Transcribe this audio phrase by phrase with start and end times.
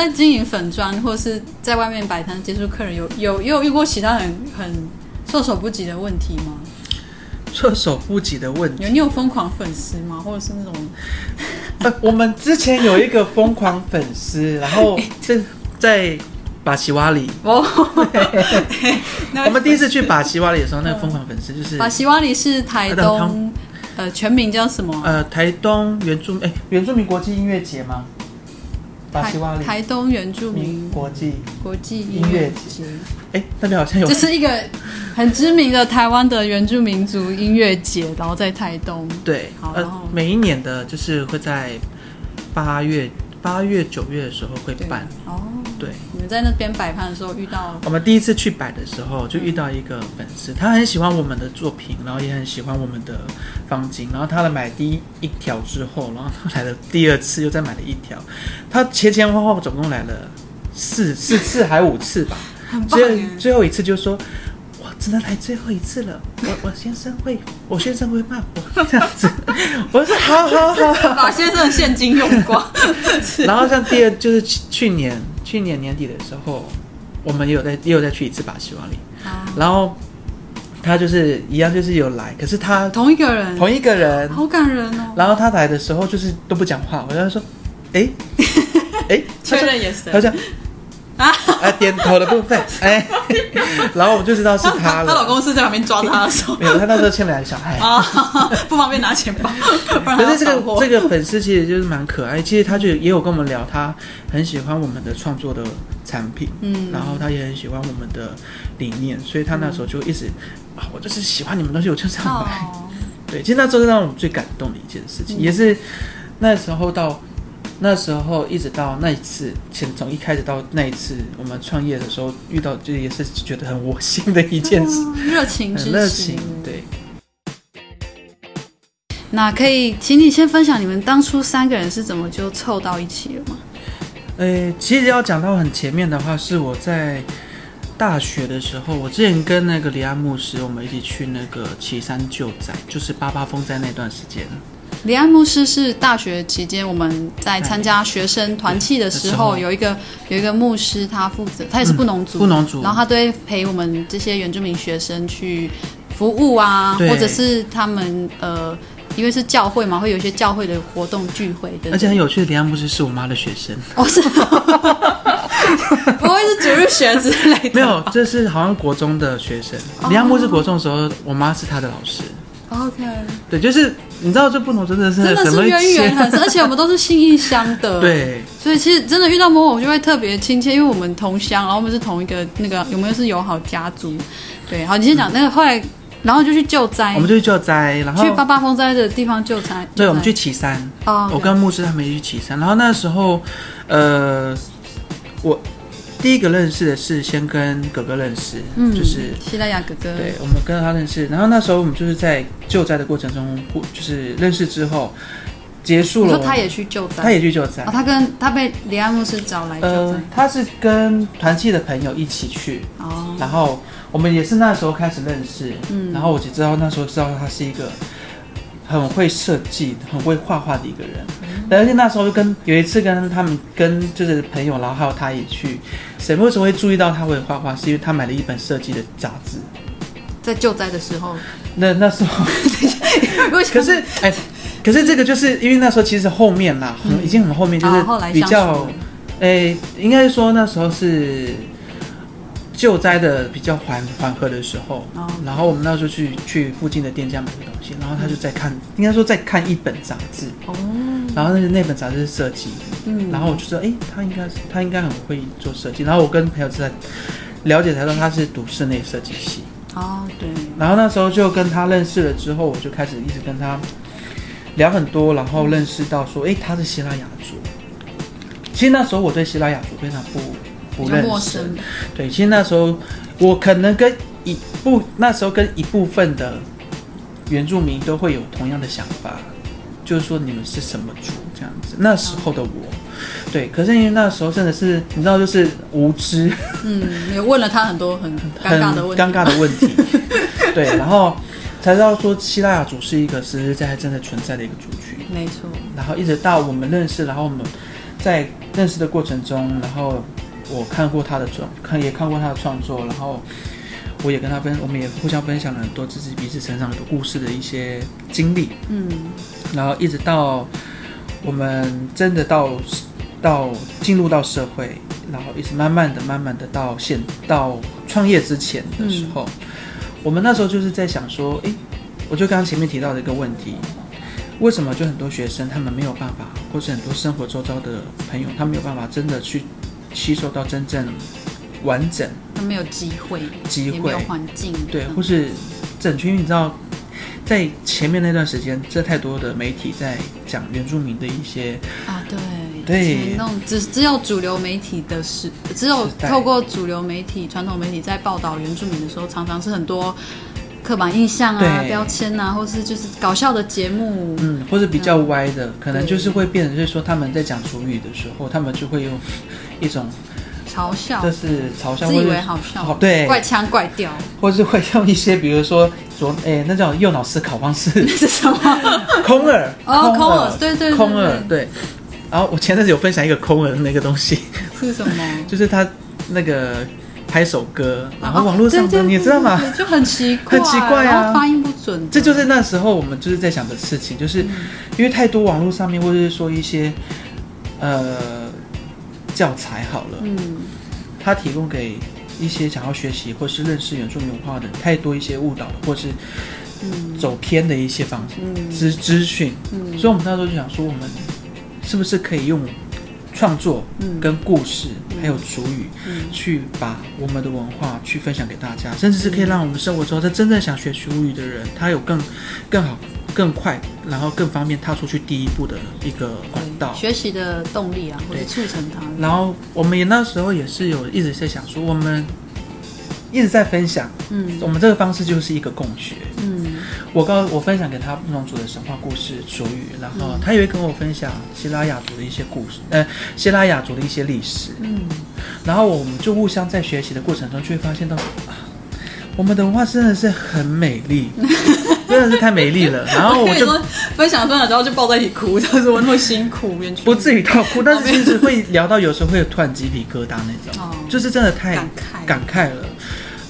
[0.00, 4.88] 在经营粉砖或是在外面摆摊接触客人，有有有遇过其他很很
[5.26, 6.56] 措手不及的问题吗？
[7.52, 10.18] 措手不及的问题，有你有疯狂粉丝吗？
[10.24, 10.72] 或者是那种？
[11.80, 15.44] 呃，我们之前有一个疯狂粉丝，然后是
[15.78, 16.16] 在
[16.64, 17.30] 巴西瓦里。
[17.44, 17.62] 哦，
[19.44, 23.52] 我们第一次去巴西瓦里的时候，那个疯狂粉丝就是巴西瓦里是台东，
[23.96, 24.98] 呃，全名叫什么？
[25.04, 28.06] 呃，台东原住哎，原住民国际音乐节吗？
[29.12, 32.84] 巴西瓦里，台东原住民国际国际音乐节。
[33.32, 34.48] 哎，那边好像有，这是一个
[35.14, 39.08] 很知名的台湾的原住民族音乐节，然后在台东。
[39.24, 41.72] 对，好，然后每一年的就是会在
[42.52, 43.08] 八月、
[43.40, 45.06] 八月、九月的时候会办。
[45.26, 45.40] 哦，
[45.80, 45.88] 对。
[46.12, 47.80] 你们在那边摆摊的时候遇到？
[47.84, 53.22] 我们第一次去摆的时候，就遇到一个粉丝，他很喜欢我们的作品，然后也很喜欢我们的
[53.66, 58.22] 方巾，然后他来买第一一条之后，然后他来了第二次，又再买了一条。
[58.70, 60.28] 他前前后后总共来了
[60.74, 62.36] 四 四次还五次吧，
[62.88, 64.16] 最最后一次就说，
[64.78, 68.38] 我只能来最后一次了，我我先生会，我先生会骂
[68.76, 69.28] 我这样子，
[69.92, 72.70] 我说好好好，好，把先生的现金用光。
[73.46, 75.16] 然后像第二就是去年
[75.50, 76.64] 去年年底的时候，
[77.24, 78.96] 我们也有再也有再去一次巴西瓦里，
[79.56, 79.96] 然后
[80.80, 83.58] 他就是一样就是有来，可是他同一个人。
[83.58, 85.12] 同一个人，好感人哦。
[85.16, 87.42] 然后他来的时候就是都不讲话，我就说。
[87.92, 88.08] 哎，
[89.08, 90.32] 哎，确认眼神，好像
[91.20, 93.06] 啊， 哎，点头的部分， 哎，
[93.94, 95.06] 然后我们就知道是他了。
[95.06, 98.00] 她老公是在旁边抓着她的手， 没有，他那时候牵两个小孩啊，
[98.68, 99.50] 不方便拿钱包。
[100.16, 103.94] 可是这个这个粉丝其实就是蛮可爱，其实他就也有跟我们聊，他
[104.32, 105.62] 很喜欢我们的创作的
[106.06, 108.34] 产品，嗯，然后他也很喜欢我们的
[108.78, 110.30] 理念，所以他那时候就一直
[110.74, 112.66] 啊，我就是喜欢你们东西，我就这样买。
[113.26, 115.76] 对，其实那时候是让我们最感动的一件事情，也是
[116.38, 117.20] 那时候到。
[117.82, 126.84] 那时候一直到那一次，从从一开始到那一次，我们创业的时候遇到，就也是觉得很窝心的一件事，热情，很热情，对。
[129.30, 133.56] 那可以请你先分享你们当初三个人是怎么就凑到一起了吗？
[134.36, 137.22] 呃，其实要讲到很前面的话，是我在
[137.96, 144.46] 大学的时候，我之前跟那个李安牧师，我们一起去那个岐山救灾，就是八八风灾那段时间。
[145.04, 149.96] 李安牧师是大学期间我们在参加学生团契的时候，有一个
[150.28, 155.70] 有一个牧师，他负责，他也是布农族，布农族，然后他都会陪我们这些原住民学生去
[156.16, 158.76] 服务啊，或者是他们呃，
[159.16, 161.90] 因为是教会嘛，会有一些教会的活动聚会的。
[161.92, 164.20] 而且很有趣的，李安牧师是我妈的学生，哦是，
[166.20, 167.70] 不会是主日学之类的？
[167.80, 169.78] 没有，这是好像国中的学生。
[170.10, 172.22] 李安牧师国中的时候，我妈是他的老师。
[172.70, 173.02] OK，
[173.50, 184.16] 对，就是你知道，这不同真的是真的是渊源很深， 而且我们都是心意相的，对，所以其实真的遇到某某我就会特别亲切，因为我们同乡，然后我们是同一个那个有没有是友好家族？
[184.68, 185.82] 对，好，你先讲、嗯、那个后来，
[186.22, 190.76] 然后就去救灾，我们就去救灾，然后去八八风灾的地方救灾，对，我们去岐山，
[191.06, 193.42] 哦，okay、我跟牧师他们一起去岐山，然后那时候，
[193.88, 194.56] 呃，
[195.42, 195.60] 我。
[196.20, 203.58] 第一个认识的是先跟哥哥认识，嗯，就是西拉雅哥哥，对，我们跟他认识，然后那时候我们就是在救灾的过程中，
[203.94, 205.14] 就是认识之后
[205.82, 206.38] 结束了。
[206.38, 213.82] 他也去救灾，他也去救灾，哦，他跟他被李安牧师找来救灾，呃，他是跟团契的朋友一起去，哦，然后
[214.12, 217.90] 我们也是那时候开始认识，嗯，然后我就知道那时候知道他是一个。
[218.98, 221.24] 很会设计、很会画画的一个人，
[221.70, 225.78] 而且那时候就跟有一次跟他们跟就是朋友，然后还有他也去。
[226.18, 227.74] 谁为什么会注意到他会画画？
[227.76, 229.58] 是因为他买了一本设计的杂志，
[230.42, 231.36] 在救灾的时候。
[231.76, 232.44] 那那时候，
[233.72, 234.34] 可是哎，
[234.84, 238.86] 可是这个就是因为那时候其实后面啦，很已经很后面，就是比较
[239.40, 241.54] 哎，应该说那时候是。
[242.80, 245.06] 救灾的比较缓缓和的时候，
[245.44, 250.74] 然后我们那时候去去附近的店家买个东西，然后他就在看，应该说在看一本杂志，哦，
[251.34, 252.70] 然后那那本杂志是设计，
[253.04, 256.90] 嗯，然后我就说，哎，他应该是他应该很会做设计，然后我跟朋友在
[257.64, 259.62] 了解才知道他是读室内设计系，
[259.94, 260.48] 哦，对，
[260.78, 263.78] 然后那时候就跟他认识了之后，我就开始一直跟他
[264.76, 267.56] 聊很多，然后认识到说，哎，他是希腊雅族，
[268.72, 270.40] 其实那时候我对希腊雅族非常不。
[271.04, 271.58] 不认识，
[272.16, 272.96] 对，其实那时候
[273.38, 274.12] 我可能跟
[274.44, 276.54] 一部那时候跟一部分的
[277.50, 279.38] 原住民都会有同样的想法，
[280.04, 281.96] 就是说你们是什么族这样子。
[281.98, 282.68] 那时候的我，
[283.52, 286.52] 对，可是因为那时候真的是你知道，就是无知，
[286.84, 287.02] 嗯，
[287.34, 288.30] 也问了他很多很
[288.62, 289.88] 尴尬的问题，尴尬的问题，
[290.74, 291.36] 对，然后
[291.80, 295.68] 才知道说希腊雅族是一个实实在在真的存在的一个族群，没错。
[295.96, 297.58] 然后一直到我们认识，然后我们
[298.18, 298.48] 在。
[298.72, 300.24] 认识的过程中，然后
[300.70, 303.42] 我看过他的创，看也看过他的创作，然后
[304.22, 308.00] 我也跟他分，我们也互相分享了很多自己彼此成长的故事的一些
[308.30, 309.08] 经历，嗯，
[309.74, 310.66] 然后一直到
[311.44, 312.70] 我们真的到
[313.42, 313.70] 到
[314.00, 314.96] 进入到社会，
[315.32, 319.66] 然后一直慢慢的、慢慢的到现到创业之前的时候，嗯、
[320.22, 321.74] 我们那时候就是在想说，诶，
[322.28, 323.74] 我就刚刚前面提到的一个问题。
[324.60, 329.62] 为什么就很多学生他们没有办法，或是很多生活周遭的朋友，他没有办法真的去
[330.12, 331.06] 吸收到真正
[331.84, 332.28] 完整？
[332.54, 334.14] 他没有机会，机会。
[334.24, 335.48] 环境，对，或是
[335.98, 336.74] 整群你知道，
[337.44, 342.38] 在前面那段时间，这太多的媒体在讲原住民的一些啊，对
[342.84, 350.14] 对，那种只只有主流媒体的事，只有透过主流媒体、传统媒体在报道原住民的时候，常常是很多。
[350.82, 359.12] 刻板印象啊，标签啊，或是就是搞笑的节目，嗯，或是比较歪的，嗯、可能就是会变成，就是说他们在讲主语的时候，他们就会用
[359.80, 360.06] 一种
[360.72, 364.10] 嘲笑，就是嘲笑，自以为好笑，对，怪腔怪调，
[364.40, 368.58] 或是会用一些，比如说左，哎，那叫右脑思考方式， 那是什么？
[369.26, 371.68] 空耳，哦，空耳，对对，空耳，对。
[372.30, 374.38] 然后我前阵子有分享一个空耳的那个东西，
[374.78, 375.24] 是什么？
[375.48, 375.86] 就是他
[376.28, 376.86] 那个。
[377.32, 379.62] 拍首歌，然后网络上的，你知道吗？
[379.78, 382.10] 就很奇怪，很奇怪啊，发音不准。
[382.10, 384.40] 这就是那时候我们就是在想的事情，就是
[384.96, 386.92] 因为太多网络上面或者是说一些
[387.78, 388.49] 呃
[389.40, 390.36] 教材好了，嗯，
[391.18, 391.96] 他提供给
[392.38, 396.08] 一些想要学习或是认识原住民文化的人太多一些误导或是
[397.18, 398.36] 走偏的一些方式
[398.70, 399.54] 资资讯，
[399.96, 401.08] 所以我们那时候就想说，我们
[401.82, 402.60] 是不是可以用。
[403.32, 403.82] 创作
[404.20, 412.20] 跟故事，嗯、还有主语，嗯、去把我们的文化去分享给大家，甚至是可以让我们生活中在真正想学族语的人，他有更
[412.68, 412.98] 更好、
[413.30, 419.00] 更快，然后更方便踏出去第一步的一个管道，学习的动力啊，或者促成他。
[419.18, 422.24] 然后我们也那时候也是有一直在想说，我们
[423.32, 426.66] 一直在分享，嗯，我们这个方式就是一个共学，嗯。
[427.12, 433.04] 我告我分享给他布农族的神话故事俗语，然后他也会跟我分享希拉雅族的一些故事，呃，
[433.36, 434.70] 希拉雅族的一些历史。
[434.80, 435.00] 嗯，
[435.64, 438.54] 然后我们就互相在学习的过程中，就会发现到，啊，
[439.36, 441.30] 我们的文化真的是很美丽，
[442.10, 443.04] 真的是太美丽了。
[443.14, 443.66] 然后我就
[444.16, 452.26] 分享分享之后就抱在一起哭， 就是我那么辛苦，不至于到哭，但是其实会聊到有时候会有突然鸡皮疙瘩那种，哦，就是真的太感慨。
[452.26, 452.86] 感慨了。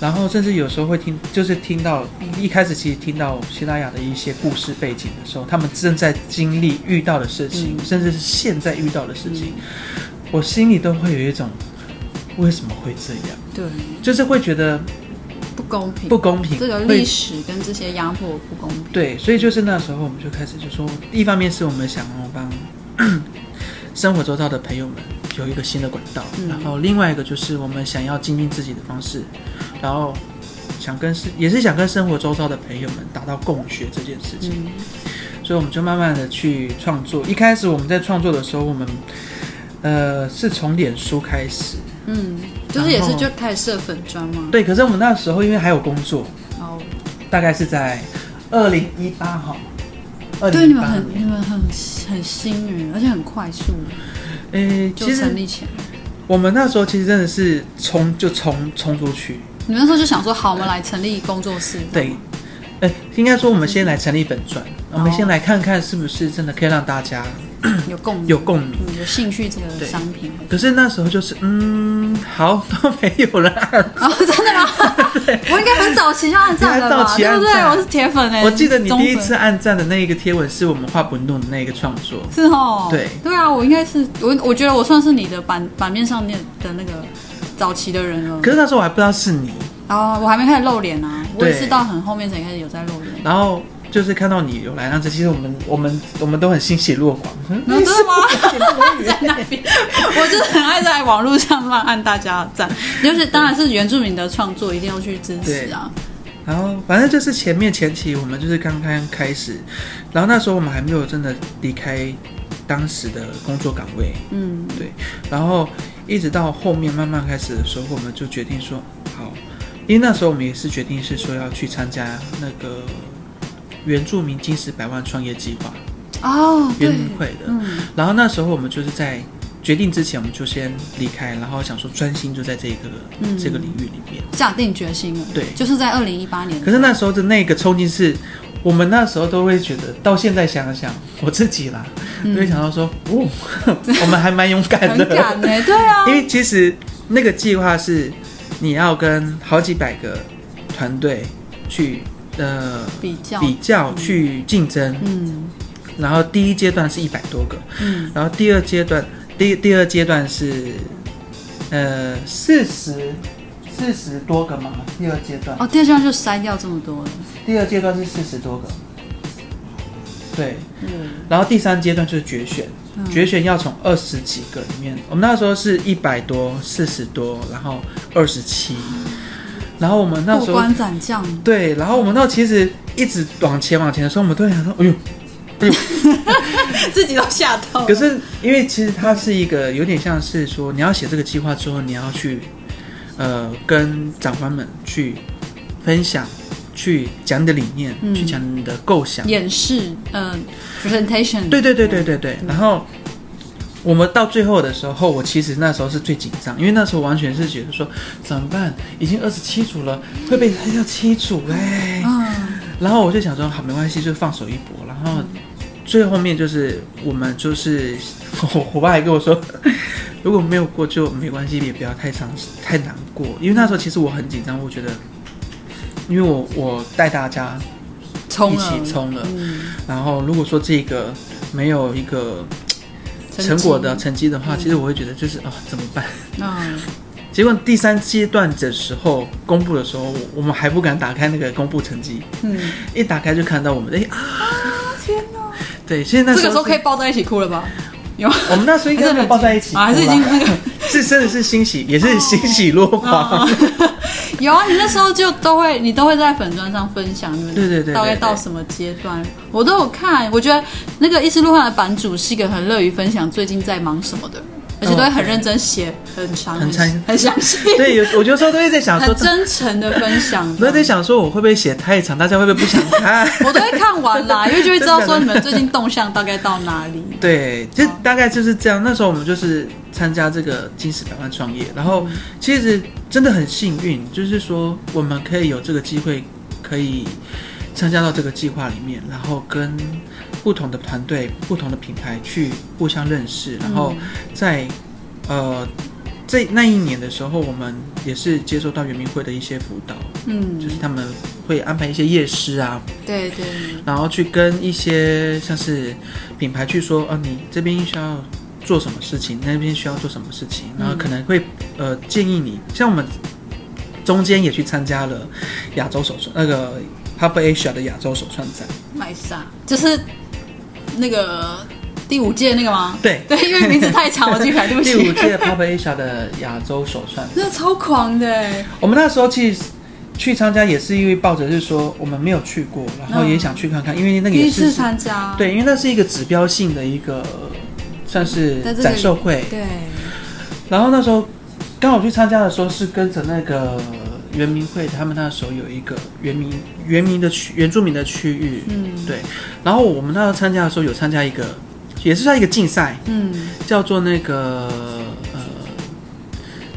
[0.01, 2.07] 然后甚至有时候会听，就是听到
[2.39, 11.51] 一开始其实听到西拉雅的一些故事背景的时候，他们正在经历遇到的事情，嗯、甚至是现在遇到的事情，嗯、我心里都会有一种
[12.39, 13.37] 为什么会这样？
[13.55, 13.67] 对，
[14.03, 14.81] 就是会觉得
[15.61, 16.59] 不公平，不公平。
[16.59, 18.83] 这个历史跟这些压迫不公平。
[18.93, 22.51] 对，所以就是那时候我们就开始就说，一方面是我们想要帮
[23.95, 24.97] 生活周遭的朋友们
[25.37, 29.23] 有一个新的管道，嗯、然后另外一个就是我们想要精进自己的方式。
[29.83, 30.15] 然后
[30.79, 34.73] 想跟是也是想跟生活周遭的朋友们达到共学这件事情，嗯、
[35.43, 37.23] 所以我们就慢慢的去创作。
[37.27, 38.87] 一开始我们在创作的时候，我们
[39.82, 42.38] 呃是从脸书开始，嗯，
[42.71, 44.49] 就是也是就开始设粉砖嘛。
[44.53, 46.27] 对，可是我们那时候因为还有工作，
[46.59, 46.81] 哦，
[47.31, 48.03] 大概是在
[48.50, 49.57] 二零一八哈，
[50.50, 51.61] 对，你们很你们很
[52.11, 53.73] 很新颖，而且很快速，
[54.52, 55.71] 诶，就成立起来。
[56.26, 59.40] 我们那时候其实真的是冲就冲冲出去。
[59.66, 61.78] 你们那时候就想说，好，我们来成立工作室。
[61.93, 62.16] 对，
[62.81, 67.25] 哎，应该说我们先来成立粉专，我们先来看看是不是真的可以让大家
[67.88, 70.33] 有共有共鸣、有兴趣这个商品。
[70.49, 73.81] 可是那时候就是，嗯，好，都没有人按。
[73.81, 74.69] 哦，真的吗？
[75.50, 77.17] 我应该很早期就按赞了吧？
[77.17, 77.52] 对不对？
[77.64, 78.43] 我是铁粉哎。
[78.43, 82.21] 我记得你第一次按赞的那一个贴文是我们画不弄的那个创作。
[82.35, 82.88] 是哦。
[82.90, 83.09] 对。
[83.23, 86.93] 对啊，我应该是我，我觉得我算是你的版版面上面的那个
[87.59, 88.40] 早期的人了。
[88.40, 89.52] 可是那时候我还不知道是你。
[89.88, 93.12] 哦，我还没开始露脸啊，我也是到很后面才开始有在露脸。
[93.25, 97.35] 然后就是看到你有来，那这其实我们我们我们都很欣喜若狂。
[97.49, 98.14] 真的吗？
[99.04, 102.70] 在那边，我就很爱在网络上乱按大家的赞，
[103.02, 105.90] 就是当然是原住民的创作，一定要去支持啊。
[106.47, 109.61] 然后反正就是前面前期我们就是刚刚开始，
[110.12, 112.12] 然后那时候我们还没有真的离开
[112.66, 114.90] 当时的工作岗位，嗯，对。
[115.30, 115.68] 然后
[116.06, 118.82] 一直到后面慢慢开始的时候，我们就决定说
[119.16, 119.32] 好。
[119.87, 122.82] 因为那时候我们也是决定是说要去参加那个
[123.84, 125.72] 原住民金石百万创业计划。
[126.22, 127.46] 哦，原民会的。
[127.46, 129.22] 嗯，然后那时候我们就是在
[129.62, 132.88] 决定之前，我们就先离开，然后想说专心就在这个、
[133.20, 134.22] 嗯、这个领域里面。
[134.32, 135.25] 下定决心了。
[135.32, 136.60] 对，就是在二零一八年。
[136.62, 138.14] 可是那时候的那个冲劲是，
[138.62, 141.87] 我们那时候都会觉得，到现在想想，我自己啦，
[142.22, 143.26] 嗯、都会想到说，哦，
[144.02, 146.75] 我们还蛮勇敢的，很敢欸、对啊，因为其实
[147.08, 148.12] 那个计划是
[148.58, 150.18] 你要跟好几百个
[150.76, 151.22] 团队
[151.68, 152.02] 去
[152.38, 153.40] 呃比较。
[153.40, 155.44] 比较去竞争，嗯，
[155.99, 159.04] 然后第一阶段是一百多个，嗯，然后第二阶段
[159.37, 160.75] 第第二阶段是
[161.70, 163.12] 呃四十。
[163.72, 165.56] 四十多个嘛，第二阶段。
[165.58, 167.10] 哦，第二阶段就筛掉这么多了。
[167.46, 168.68] 第二阶段是四十多个，
[170.37, 177.80] 对，嗯，然后第三阶段就是决选，嗯、决选要从二十几个里面，我们那时候是一百多、四十多，然后
[178.12, 178.76] 二十七，
[179.80, 184.92] 然后我们那时候过关斩将，对，然后我们那其实一直往前往前的时候，我们都会想说，哎呦，
[185.60, 185.75] 哎呦，
[186.94, 187.84] 自己都吓到。
[187.87, 192.38] 可是因为其实它是一个有点像是说，你要写这个计划之后，你要去。
[193.16, 195.14] 呃，跟长官们去
[195.84, 196.26] 分享，
[196.75, 200.38] 去讲你的理念，嗯、去讲你的构想，演示，嗯、呃、
[200.82, 201.46] ，presentation。
[201.50, 202.38] 对对对对对对。
[202.40, 202.87] 嗯、然后
[203.82, 207.88] 我们到最后的时候，我其实那时候是最紧张，因为那时候完全是觉得说
[208.22, 208.75] 怎么办？
[208.99, 212.02] 已经二十七组了，会被拆掉七组哎。
[212.04, 212.26] 嗯。
[212.80, 214.87] 然后我就想说，好，没关系，就放手一搏。
[214.87, 215.22] 然后
[215.84, 217.96] 最后面就是我们就是
[218.42, 219.40] 我伙伴还跟我说。
[220.22, 222.28] 如果没有过就没关系，也不要太伤、
[222.62, 223.26] 太难过。
[223.40, 224.90] 因为那时候其实我很紧张，我觉得，
[226.10, 227.58] 因为我我带大家
[228.28, 231.10] 一起冲了，嗯、然后如果说这个
[231.54, 232.46] 没有一个
[233.40, 236.04] 成果的成绩的话，嗯、其实我会觉得就是啊、哦、怎么办？
[236.40, 236.78] 嗯、
[237.32, 242.59] 结果第三阶段的时候公布的时候，我们还不敢打开那个公布成绩，嗯，
[242.94, 245.38] 一打开就看到我们哎啊，啊天哪！
[245.87, 247.64] 对，现在这个时候可以抱在一起哭了吧？
[248.16, 250.47] 有，我们那时候应该没有抱在一起， 还是已经那个
[250.87, 253.49] 是真的是欣喜，也是欣喜若狂。
[254.38, 260.30] 有啊，你那时候就都会，你都会在粉砖上分享你们对对对大概到什么阶段，我都有看。
[260.30, 260.62] 我觉得
[260.99, 264.46] 那个一丝路上的版主是一个很乐于分享最近在忙什么的人。
[264.80, 267.58] 而且都会很认真写，很长，很长，很详细。
[267.76, 270.56] 对，有我有时候都会在想说，很真诚的分享。
[270.60, 273.30] 我在想说，我会不会写太长，大家会不会不想看？
[273.44, 277.04] 我都会看完啦，因为就会知道说 你们最近动向大概到哪里。
[277.20, 278.82] 对，就大概就是这样。
[278.82, 282.06] 那时候我们就是参加这个金石百万创业，然后
[282.40, 286.25] 其实真的很幸运，就是说我们可以有这个机会，
[286.62, 287.06] 可以
[287.75, 289.76] 参加到这个计划里面，然后跟。
[290.42, 293.94] 不同的团队、不同的品牌去互相认识，然后
[294.32, 294.64] 在、
[295.28, 295.68] 嗯、呃
[296.26, 297.75] 这那一年的时候，我们
[298.06, 301.04] 也是接受到圆明会的一些辅导，嗯，就是他们
[301.49, 303.44] 会安排一些夜师啊，对对，
[303.85, 305.92] 然后去跟一些像是
[306.38, 308.25] 品牌去说，啊，你这边需要
[308.64, 311.42] 做什么事情，那边需要做什么事情，然后可能会
[311.76, 313.04] 呃建议你，像我们
[314.04, 315.26] 中间也去参加了
[315.75, 316.80] 亚洲首创那个
[317.18, 319.44] Pop Asia 的亚洲首创展，买啥？
[319.66, 319.99] 就是。
[321.00, 321.59] 那个
[322.09, 322.99] 第五届那个吗？
[323.02, 324.92] 对对，因为名字太长，我记不起来，对不起。
[324.99, 328.47] 第五届 Pop Asia 的亚洲手创， 真的超狂的。
[328.78, 329.62] 我们那时候其实
[330.16, 335.35] 去参加也是因为抱着是说我们没有去过，然后也想去看看，因为那个也是参加。
[335.37, 337.25] 对，因为那是一个指标性的一个
[338.07, 339.45] 算是展售会。
[339.50, 339.64] 对。
[340.69, 341.28] 然后那时候
[341.80, 343.80] 刚好去参加的时候是跟着那个。
[344.34, 346.52] 原民会他们那时候有一个原民
[346.87, 349.18] 原民的区原住民的区域，嗯，对。
[349.64, 351.44] 然后我们那时候参加的时候有参加一个，
[352.04, 354.68] 也是算一个竞赛，嗯，叫做那个
[355.32, 355.40] 呃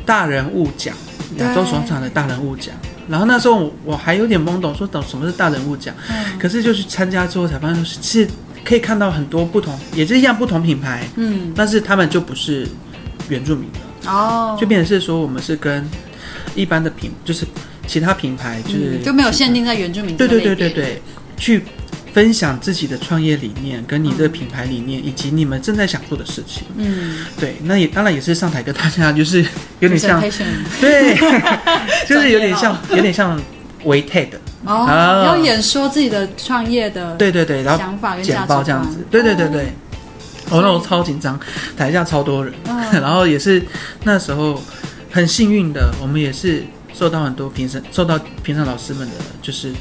[0.06, 0.96] 大人物奖，
[1.38, 2.74] 亚洲广场的大人物奖。
[3.08, 5.94] 然后那时候我，我还有点懵懂，说等什么是大人物奖？
[6.10, 8.28] 嗯，可是就是参加之后才发现，是
[8.66, 12.68] 可以看到很多不同，也是一样不同品牌，嗯，但是他们就不是
[13.30, 15.88] 原住民的哦，就变成是说我们是跟。
[16.56, 17.46] 一般的品就是
[17.88, 20.16] 其他品牌，就是、嗯、就没有限定在原住民。
[20.16, 21.02] 对对对对对，
[21.38, 21.64] 去
[22.14, 26.64] 分享自己的创业理念，跟你的品牌理念，嗯、以及你们正在想做的事情。
[26.78, 29.44] 嗯，对，那也当然也是上台跟大家就是
[29.80, 30.22] 有点像，
[30.80, 31.18] 对，
[32.08, 33.42] 就是有点像有点像
[33.84, 34.30] 微 TED
[34.64, 34.86] 哦，
[35.26, 39.74] 要演说自己的创业的对对对，然后想法跟简报这样子，对对对对。
[40.50, 41.40] 哦，那我超紧张，
[41.76, 43.62] 台下超多人，嗯、 然后也是
[44.04, 44.62] 那时候。
[45.14, 49.72] 很幸运的，我们也是受到很多评审、受到评审老师们的就是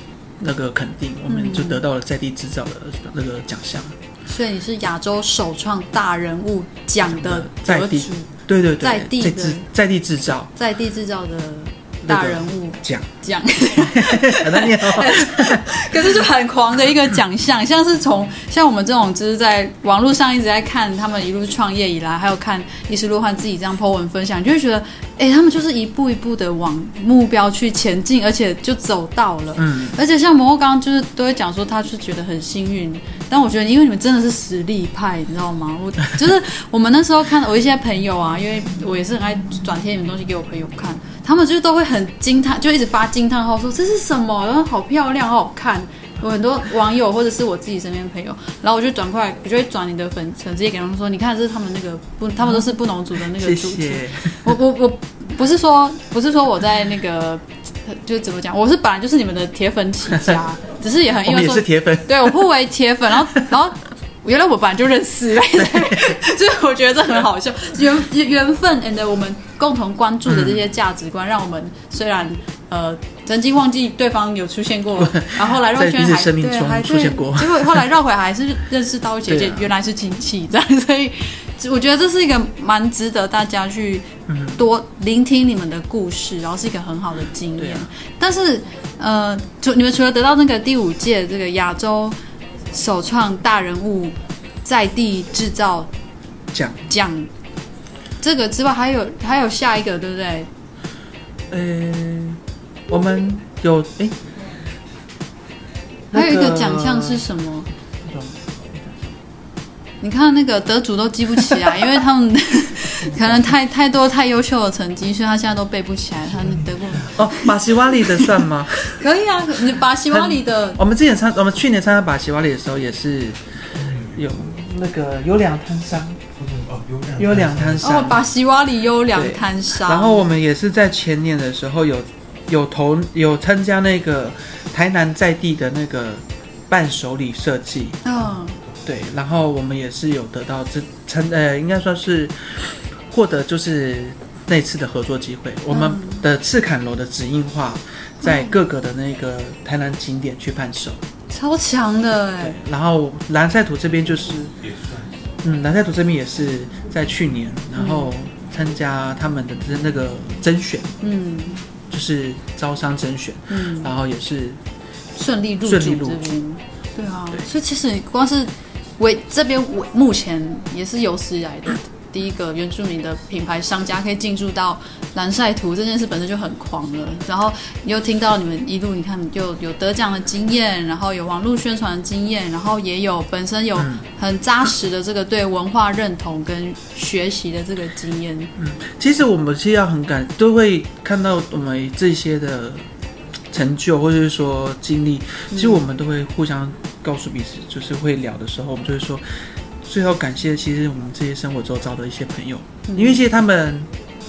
[0.41, 2.73] 那个肯定，嗯、我们就得到了在地制造的
[3.15, 3.81] 那个奖项。
[4.27, 8.13] 所以你是亚洲首创大人物奖的得主，
[8.47, 9.31] 对对对，在地的
[9.73, 11.39] 在地制造，在地制造的
[12.07, 13.41] 大人物奖奖。
[15.93, 24.79] 可是就很狂的一个奖项，像是从像我们这种就是在网络上一直在看他们一路创业以来，还有看伊斯路汉自己这样 po 文分享，就会觉得，
[25.19, 29.55] 哎、欸，他们就是一步一步的往目标去前进，而且就走到了。
[29.59, 32.93] 嗯，而且像蘑菇刚刚就是都会讲说，他是觉得很幸运，
[33.29, 35.77] 但我觉得因为你们真的是实力派，你知道吗？
[35.85, 40.99] 我就是我们那时候看我一些朋友啊，因为我也是很爱转贴你们东西给我朋友看。
[41.25, 44.45] 他们就都会很惊叹，就一直发惊叹号，说这是什么？
[44.47, 45.81] 然后好漂亮，好好看。
[46.23, 53.77] 有很多网友或者是我自己身边的朋友，然后我就转过来，我就会转你的粉丝，直接给他们说，你看这是他们那个不，他们都是布农族的那个主题。
[53.77, 54.09] 谢谢。
[54.45, 54.99] 我我我
[55.37, 57.37] 不是说不是说我在那个，
[58.07, 58.57] 就怎么讲？
[58.57, 63.69] 我是本来就是你们的铁粉起家， 只是也很因为说也是铁粉，对我互为铁粉，然后然后。
[64.25, 65.35] 原来我本来就认识，
[66.39, 67.97] 就是我觉得这很好笑， 缘
[68.29, 72.31] 缘分，and 我们共同关注的这些价值观，让我们虽然
[72.69, 81.11] 呃曾经忘记对方有出现过，然后来绕圈还对还出现过，结果后来绕回来还是认识到姐姐原来是亲戚这样，所以
[81.71, 84.01] 我觉得这是一个蛮值得大家去
[84.57, 87.77] 多聆听你们的故事，然后是一个很好的经验。
[88.21, 88.63] 但是
[88.99, 92.09] 呃，除你们除了得到那个第五届这个亚洲。
[92.73, 94.11] 首创大人物
[94.65, 95.87] 在地制造
[96.53, 97.27] 奖奖
[98.21, 100.47] 这个之外，还有还有下一个，对不对？
[101.51, 101.93] 呃，
[102.89, 104.09] 我们有哎，
[106.13, 107.65] 还有一个奖项是什么？
[110.01, 112.35] 你看那个得主都记不起来，因为他们
[113.19, 116.27] 可能太太多太优秀的成绩，所以他现在都背不起来。
[116.33, 118.67] 他得过哦，巴西瓦里的算吗？
[119.03, 120.73] 可以啊，你巴西瓦里的。
[120.79, 123.27] 我们之前参，我们去年参加巴西瓦里的时候，也是
[124.17, 124.31] 有
[124.79, 126.01] 那个有两摊商
[126.69, 126.81] 哦，
[127.19, 129.91] 优良摊商哦，巴西瓦里优良摊商。
[129.91, 131.97] 然后我们也是在前年的时候有
[132.49, 134.31] 有投有参加那个
[134.75, 136.09] 台南在地的那个
[136.69, 137.89] 伴手礼设计。
[138.05, 138.47] 嗯。
[138.85, 142.29] 对，然后我们也是有得到这成呃，应该算是
[143.13, 144.05] 获得就是
[144.47, 145.51] 那次的合作机会。
[145.51, 145.93] 嗯、我们
[146.23, 147.75] 的赤坎楼的指印画
[148.21, 150.91] 在各个的那个台南景点去贩售，
[151.29, 152.55] 超强的哎。
[152.71, 155.01] 然后蓝赛图这边就是也算，
[155.45, 158.13] 嗯，蓝赛图这边也是在去年，然后
[158.51, 161.39] 参加他们的那个甄选，嗯，
[161.91, 164.51] 就是招商甄选，嗯，然后也是
[165.19, 166.15] 顺利入顺利入主，
[166.97, 168.47] 对啊，对，所以其实光是。
[168.99, 170.41] 为这边我目前
[170.77, 171.73] 也是有史以来的
[172.13, 174.79] 第一个原住民的品牌商家可以进驻到
[175.15, 177.53] 蓝晒图这件事本身就很狂了，然后
[177.87, 183.79] 又听到你们一路你看就有得奖的经验，然后有网络宣传的经验，然后也有本身有
[184.21, 188.39] 很扎实的这个对文化认同跟学习的这个经验。
[188.59, 192.73] 嗯，其实我们是要很感都会看到我们这些的
[193.51, 195.19] 成就或者是说经历，
[195.51, 196.71] 其实我们都会互相。
[197.03, 199.19] 告诉彼此，就是会聊的时候，我们就会说，
[199.93, 203.79] 最后感谢其实我们这些生活周遭的一些朋友，嗯、因为其实他们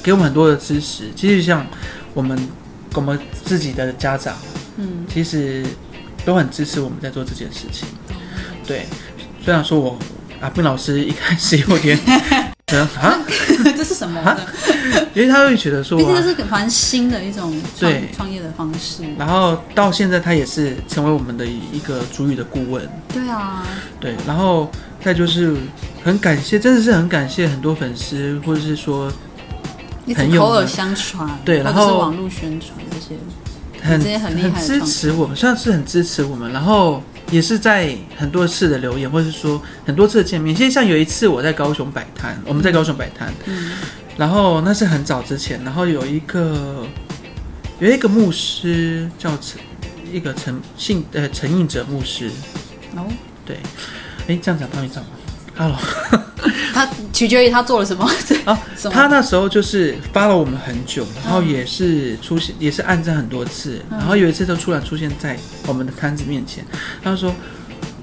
[0.04, 1.10] 给我们很多的支持。
[1.16, 1.66] 其实像
[2.14, 2.38] 我们
[2.96, 4.36] 我们自己的家长，
[4.76, 5.64] 嗯，其实
[6.26, 7.88] 都很支持我们在做这件事情。
[8.10, 8.16] 嗯、
[8.68, 8.86] 对，
[9.42, 9.98] 虽然说我
[10.42, 11.98] 阿斌老师一开始有点。
[12.74, 13.20] 啊，
[13.78, 14.38] 这是什么？
[15.14, 19.04] 因为他会觉得说，毕竟这是蛮新的一种创创业的方式。
[19.18, 22.90] 然后到现在，他也是成为我们的一个主语的顾问。
[23.14, 23.64] 对啊，
[24.00, 24.16] 对。
[24.26, 24.72] 然后
[25.04, 25.56] 再就是
[26.04, 29.12] 很感谢，真的是很感谢很多粉丝，或者是说
[30.16, 33.16] 朋友口耳相传，对，然后网络宣传这些，
[33.84, 36.52] 很很厉害，支持我们，算是很支持我们。
[36.52, 37.04] 然后。
[37.34, 40.56] 也是在很多次的留言，或者是说很多次的见面。
[40.56, 43.72] 其实像有一次我在高雄摆摊，我们在高雄摆摊，嗯，
[44.18, 46.86] 然后那是很早之前，然后有一个
[47.80, 49.60] 有一个牧师叫陈，
[50.12, 52.30] 一个陈信呃陈应哲牧师，
[52.96, 53.08] 哦，
[53.44, 53.58] 对，
[54.28, 55.08] 哎，这样讲到你知道吗
[55.58, 56.53] ？Hello。
[56.74, 58.04] 他取决于他做了什么
[58.46, 58.60] 啊？
[58.92, 66.66] 他那时候就是发了我们很久，然后也是出现，也是按赞很多次，然后有一次就突然出现在我们的摊子面前，
[67.04, 67.34] 他说：“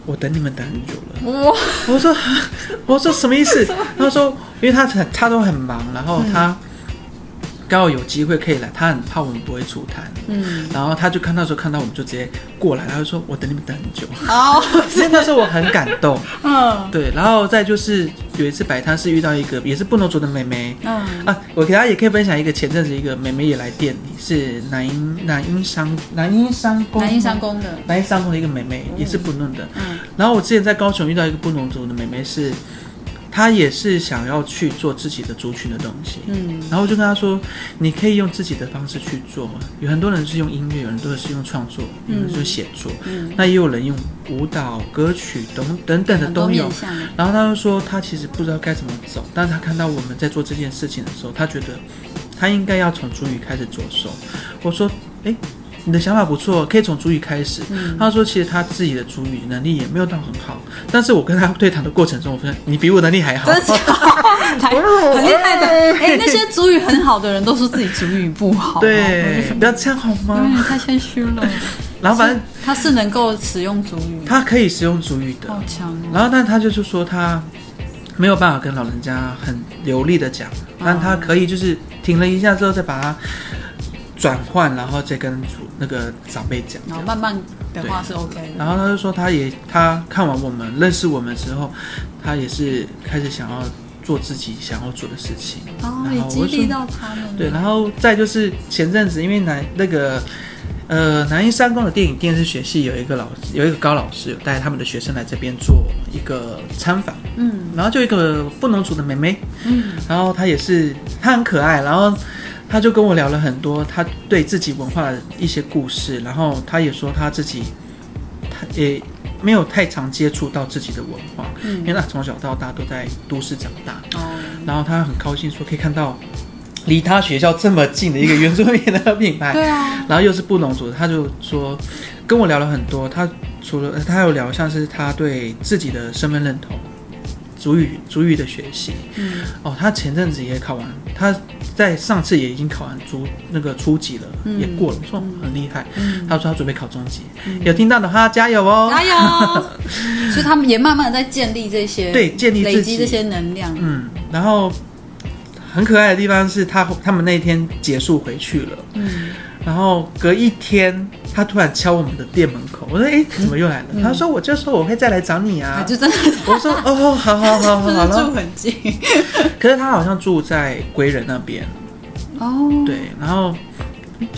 [0.07, 1.57] 我等你们等很久了。”我！
[1.93, 2.15] 我说
[2.87, 3.67] ：“我说什么意思？”
[3.99, 4.31] 他说
[4.63, 6.57] ：“因为他很他都很忙，然后他。”
[7.71, 12.29] 刚好有机会可以来，他很怕我们不会出摊，嗯，然后他就看到时候看到我们就直接
[12.59, 14.09] 过来，他就说：“我等你们等很久。
[14.29, 21.25] ”哦， 所以那时候我很感动， 嗯，对，然后再就是有一次摆摊是遇到一个也是布农族的妹妹，嗯。
[21.25, 27.79] 啊，我给大家也可以分享一个前阵子一个妹妹也来店里，是南音南音商南音商工南音商工的。
[27.87, 32.51] 南音商工的一个妹妹，也是布农的，嗯，然后我之前在高雄遇到一个布农族的妹妹是。
[33.31, 37.41] 他也是想要去做自己的族群的东西，嗯，然后我就跟他说，
[37.79, 39.49] 你可以用自己的方式去做，
[39.81, 43.97] 有很多人是用音乐，有很多人是用创作，有人是写作，嗯，那也有人用
[44.29, 46.71] 舞蹈、歌曲等等等的都有。
[47.17, 51.79] 然后他就说，他其实不知道该怎么走，但是他看到我们在做这件事情的时候，他觉得
[52.39, 54.11] 他应该要从主语开始着手。
[54.63, 54.91] 我说，
[55.23, 55.37] 诶。
[55.85, 57.63] 你的想法不错，可以从主语开始。
[57.71, 60.61] 嗯、他说，其实他自己的主语能力也没有到很好，
[60.93, 63.73] 但是我跟他对谈的过程中，我发现你比我能力还好，真的
[65.15, 65.67] 很厉害的。
[65.67, 70.65] 哎、欸，那些主语很好的人都说自己主语不好，对，不要这样好吗？
[70.69, 71.43] 太谦虚了。
[72.03, 75.97] 然后反正他是能够使用主语，他可以使用主语的，好强、哦。
[76.13, 77.43] 然后，但他就是说他
[78.17, 83.17] 没有办法跟老人家很流利的讲，但他可以就是停了一下之后再把它。
[84.21, 87.35] 转换，然后再跟主那个长辈讲，然后慢慢
[87.73, 88.49] 的话是 OK 的。
[88.59, 91.73] 然后他就说，他也他看完我们认识我们之后，
[92.23, 93.63] 他也是开始想要
[94.05, 95.63] 做自己想要做的事情。
[95.83, 97.35] 哦，然后我激励到他们。
[97.39, 100.23] 对，然后再就是前阵子，因为南那个
[100.89, 107.17] 呃南一三公的电影电视学系有一个老师，有一个高老师有带他们的学生来这边做一个参访。
[107.37, 112.15] 嗯，然后就一个布农族的妹妹，嗯，然后她也是她很可爱，然后。
[112.71, 117.65] 他就跟我聊了很多他对自己文化的一些故事，然后他也说他自己，
[118.49, 119.03] 他也
[119.43, 126.17] 没有太常接触到自己的文化，嗯，因为他从小到大都在都市长大，哦，然后他很高兴说可以看到
[126.87, 131.77] 离他学校这么近的一个原住民的品牌，对啊，然后又是布农族，他就说
[132.25, 133.29] 跟我聊了很多，他
[133.61, 136.79] 除了他有聊像是他对自己的身份认同。
[137.61, 141.37] 族语主语的学习，嗯，哦，他前阵子也考完，他
[141.77, 145.87] 在上次也已经考完初那个初级了，嗯、也过了，说很厉害。
[145.97, 149.15] 嗯、他说他准备考中级，嗯、有听到的话加油哦，加油！
[150.33, 153.77] 所以他们也慢慢的在建立这些，对，建立累积这些能量。
[153.79, 154.73] 嗯，然后
[155.71, 159.33] 很可爱的地方是他他们那天结束回去了，嗯，
[159.65, 161.09] 然后隔一天。
[161.33, 168.75] 他突然敲我们的店门口，我说：“哎，怎么又来了？”嗯、他说：“我就说我会再来找你啊。”就真的，我说：“哦，好好好好 好了。”住很近，
[169.61, 171.65] 可是他好像住在归仁那边。
[172.41, 173.55] 哦，对，然后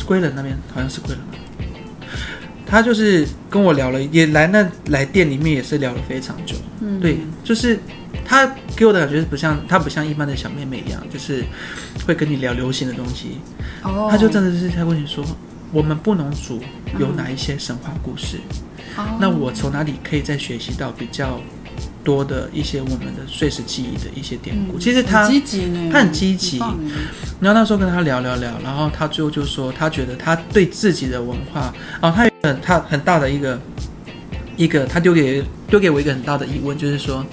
[0.05, 1.19] 归仁那边好像是归仁。
[2.67, 6.55] 他就是跟我聊了，也来那来店里面也是聊了非常久。
[6.83, 7.81] 嗯，对，就是
[8.25, 11.45] 他给我的感觉是不像她不像一般的小妹妹一样，就是
[12.07, 13.39] 会跟你聊流行的东西。
[13.83, 15.25] 哦，她就真的是在问你说。
[15.75, 16.61] 我们布农族
[16.99, 18.39] 有哪一些神话故事？
[18.99, 21.41] 嗯、那我从哪里可以再学习到比较
[22.05, 24.77] 多的一些我们的碎石记忆的一些典故？
[24.77, 26.59] 嗯、其实他很积极呢，他很积极。
[27.41, 33.59] 然后那时候跟他聊聊聊，然后他最后就说，他觉得他对自己的文化，哦，他有很他很大的一个
[34.59, 37.25] 一个，他丢给丢给我一个很大的疑问，就是说，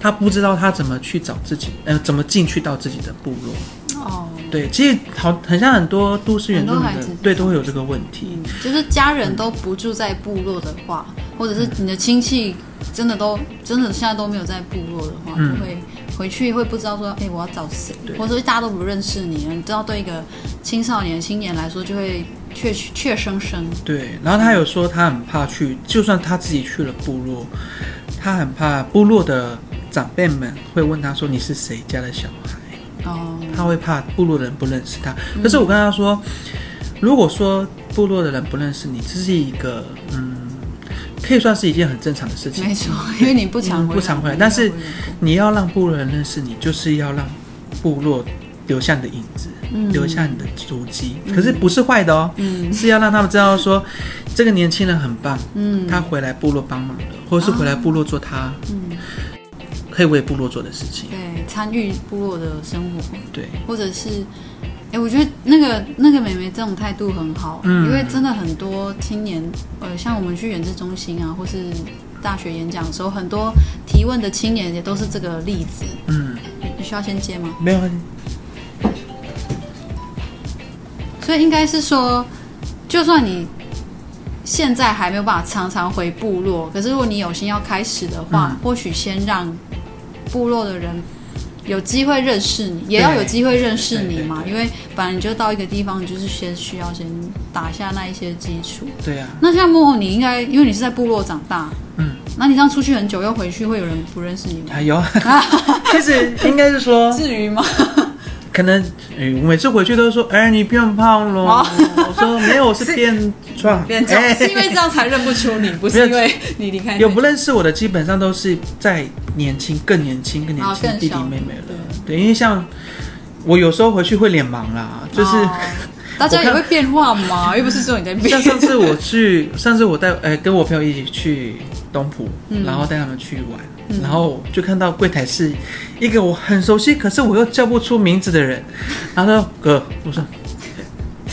[0.00, 3.54] 他不知道他怎么去找自己，呃，怎么进去到自己的部落。
[4.02, 8.28] 哦，对，其实好，很像很多都市原住民的，对，都会有这个问题。
[8.32, 12.56] 嗯，就是家人都不住在部落的话，嗯，或者是你的亲戚
[12.94, 15.78] 真的都真的现在都没有在部落的话，嗯，就会
[16.16, 17.94] 回去会不知道说，哎，我要找谁？
[18.06, 20.24] 对，或者说大家都不认识你，你知道，对一个
[20.62, 23.66] 青少年、青年来说，就会怯怯生生。
[23.84, 27.46] 对，然后他有说他很怕去，就算他自己去了部落，
[28.18, 29.58] 他很怕部落的
[29.90, 32.58] 长辈们会问他说：“你是谁家的小孩？”
[33.04, 35.14] 哦，他会怕部落的人不认识他。
[35.42, 36.20] 可是我跟他说，
[37.00, 40.36] 如果说部落的人不认识你，这是一个嗯，
[41.22, 42.62] 可以算是一件很正常的事情。
[42.66, 44.70] 没错，因为你不常不常回来，但是
[45.18, 47.26] 你要让部落人认识你，就是要让
[47.82, 48.22] 部落
[48.66, 49.48] 留下你的影子，
[49.92, 51.16] 留下你的足迹。
[51.34, 52.30] 可是不是坏的哦，
[52.70, 53.82] 是要让他们知道说，
[54.34, 58.98] 这个年轻人很棒，嗯，他回来部落帮忙了，或者是回来部落做他，嗯。
[59.90, 64.24] 可以为部落做的事情，对，参与部落的生活，对，或者是，
[64.92, 69.42] 哎，我觉得那个那个妹妹这种态度很好，嗯，因为真的很多青年，
[69.80, 71.64] 呃，像我们去远志中心啊，或是
[72.22, 73.52] 大学演讲的时候，很多
[73.84, 76.36] 提问的青年也都是这个例子，嗯，
[76.78, 77.54] 你需要先接吗？
[77.60, 77.96] 没有问题。
[81.20, 82.24] 所以应该是说，
[82.88, 83.46] 就算你
[84.44, 89.52] 现在还没有办法常常回部落，可是如果你有心要开始的话，嗯，或许先让。
[90.30, 90.90] 部落的人
[91.66, 94.42] 有机会认识你，也要有机会认识你嘛。
[94.46, 97.06] 因为本来你就到一个地方，你就是先需要先
[97.52, 98.86] 打下那一些基础。
[99.04, 99.28] 对啊。
[99.40, 104.74] 那像莫，你应该因为你是在部落长大，嗯，那你这样出去很久又回去，会有人不认识你吗？
[104.74, 105.02] 啊有，
[105.92, 107.62] 其实应该是说，至于吗？
[108.52, 108.82] 可能，
[109.18, 111.42] 哎，我每次回去都说，哎，你变胖了。
[111.44, 116.96] 我说没有，我是变壮， 变壮，欸、是因为这样才认不出你， 不是因为你离开。
[116.98, 121.64] 有不认识我的，基本上都是在年轻、更年轻、更年轻弟弟妹妹了。
[122.04, 122.66] 对，对，因为像
[123.44, 125.50] 我有时候回去会脸盲啦，就是、哦、
[126.18, 128.28] 大家也会变化嘛，又不是说你在变。
[128.28, 131.56] 像上次我去，上次我带呃跟我朋友一起去
[131.92, 133.60] 东浦，嗯、然后带他们去玩。
[134.02, 135.52] 然后就看到柜台是
[135.98, 138.62] 一个我很熟悉，可是我又叫不出名字的人。
[139.14, 140.24] 然后他说：“哥，我说，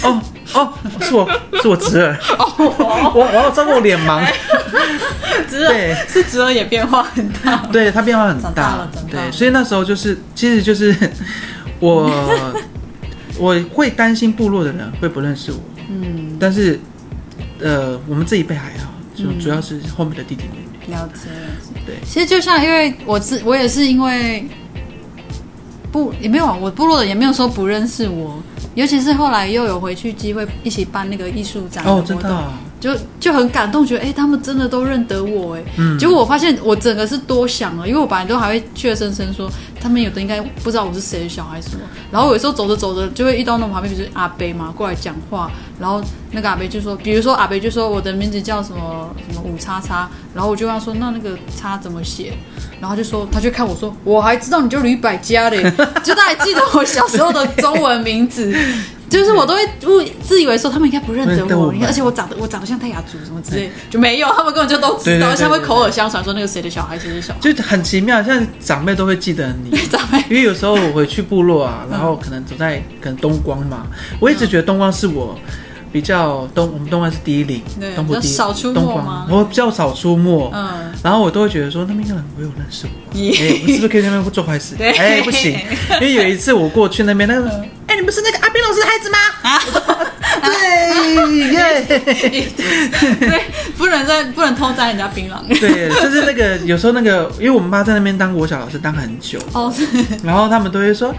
[0.04, 0.22] 哦
[0.54, 1.30] 哦，是我
[1.62, 2.18] 是我侄儿。
[2.38, 2.54] 哦，
[3.14, 4.26] 我我要照顾我脸盲。
[5.50, 7.58] 侄儿对，是侄儿也变化很大。
[7.72, 10.96] 对他变化很大，对，所以那时候就是，其实就是
[11.80, 12.12] 我
[13.38, 15.60] 我会担心部落的人会不认识我。
[15.90, 16.80] 嗯，但是
[17.60, 20.88] 呃，我们这一辈还好，就主要是后面的弟弟妹妹。
[20.88, 21.30] 嗯、了解。”
[21.88, 24.46] 对，其实就像因为我自我也是因为
[25.92, 28.44] 不也没有啊，我部落的也没有说不认识我，
[28.76, 32.54] 尤其是后来又有回去机会一起办那个艺术展哦，真的、啊。
[32.80, 35.64] 就就很感动，觉得哎、欸，他们真的都认得我哎。
[35.78, 35.98] 嗯。
[35.98, 39.50] 结果我发现我整个是多想了，因为我本来都还会怯生生说，
[39.88, 41.82] 他们有的应该不知道我是谁的小孩什么。
[42.12, 52.34] 然后有时候走着走着就会遇到那种旁边，就是阿伯嘛过来讲话，然后那个阿伯就说，比如说阿伯就说我的名字叫什么什么五叉叉，然后我就跟他说那那个叉怎么写，
[52.82, 55.64] 然后就说他就看我说我还知道你叫吕百家嘞，
[56.04, 58.54] 就他还记得我小时候的中文名字。
[59.10, 69.78] 就是我都会误自以为说他们应该不认得我，而且我长得我长得像泰雅族什么之类，就没有，他们根本就都知道，像会口耳相传说那个谁的小孩谁的小孩，就很奇妙，像长辈都会记得你。
[69.90, 73.88] 长辈，因为有时候我回去部落啊，然后可能走在可能东光嘛，
[74.20, 75.40] 我一直觉得东光是我
[75.90, 77.62] 比较东，我们东光是第一岭，
[77.96, 79.26] 东部第一少出没吗？
[79.30, 84.76] 我比较少出没，嗯，然后我都会觉得说那边应该很没有认识我， 哎，我是不是可以在那边做坏事？
[84.78, 85.58] 哎，不行，
[85.94, 87.50] 因为有一次我过去那边那个。
[87.88, 88.37] 哎，你不是那个
[88.68, 89.18] 阿斌老师的孩子吗？
[89.44, 89.62] 啊，
[90.44, 90.54] 对
[91.52, 92.52] 耶，
[93.20, 93.44] 对，
[93.78, 95.48] 不能在不能偷摘人家槟榔。
[95.60, 99.74] 对，就是那个有时候那个，因为我们妈在那边当国小老师当很久，哦，
[100.24, 101.16] 然后他们都会说，啊，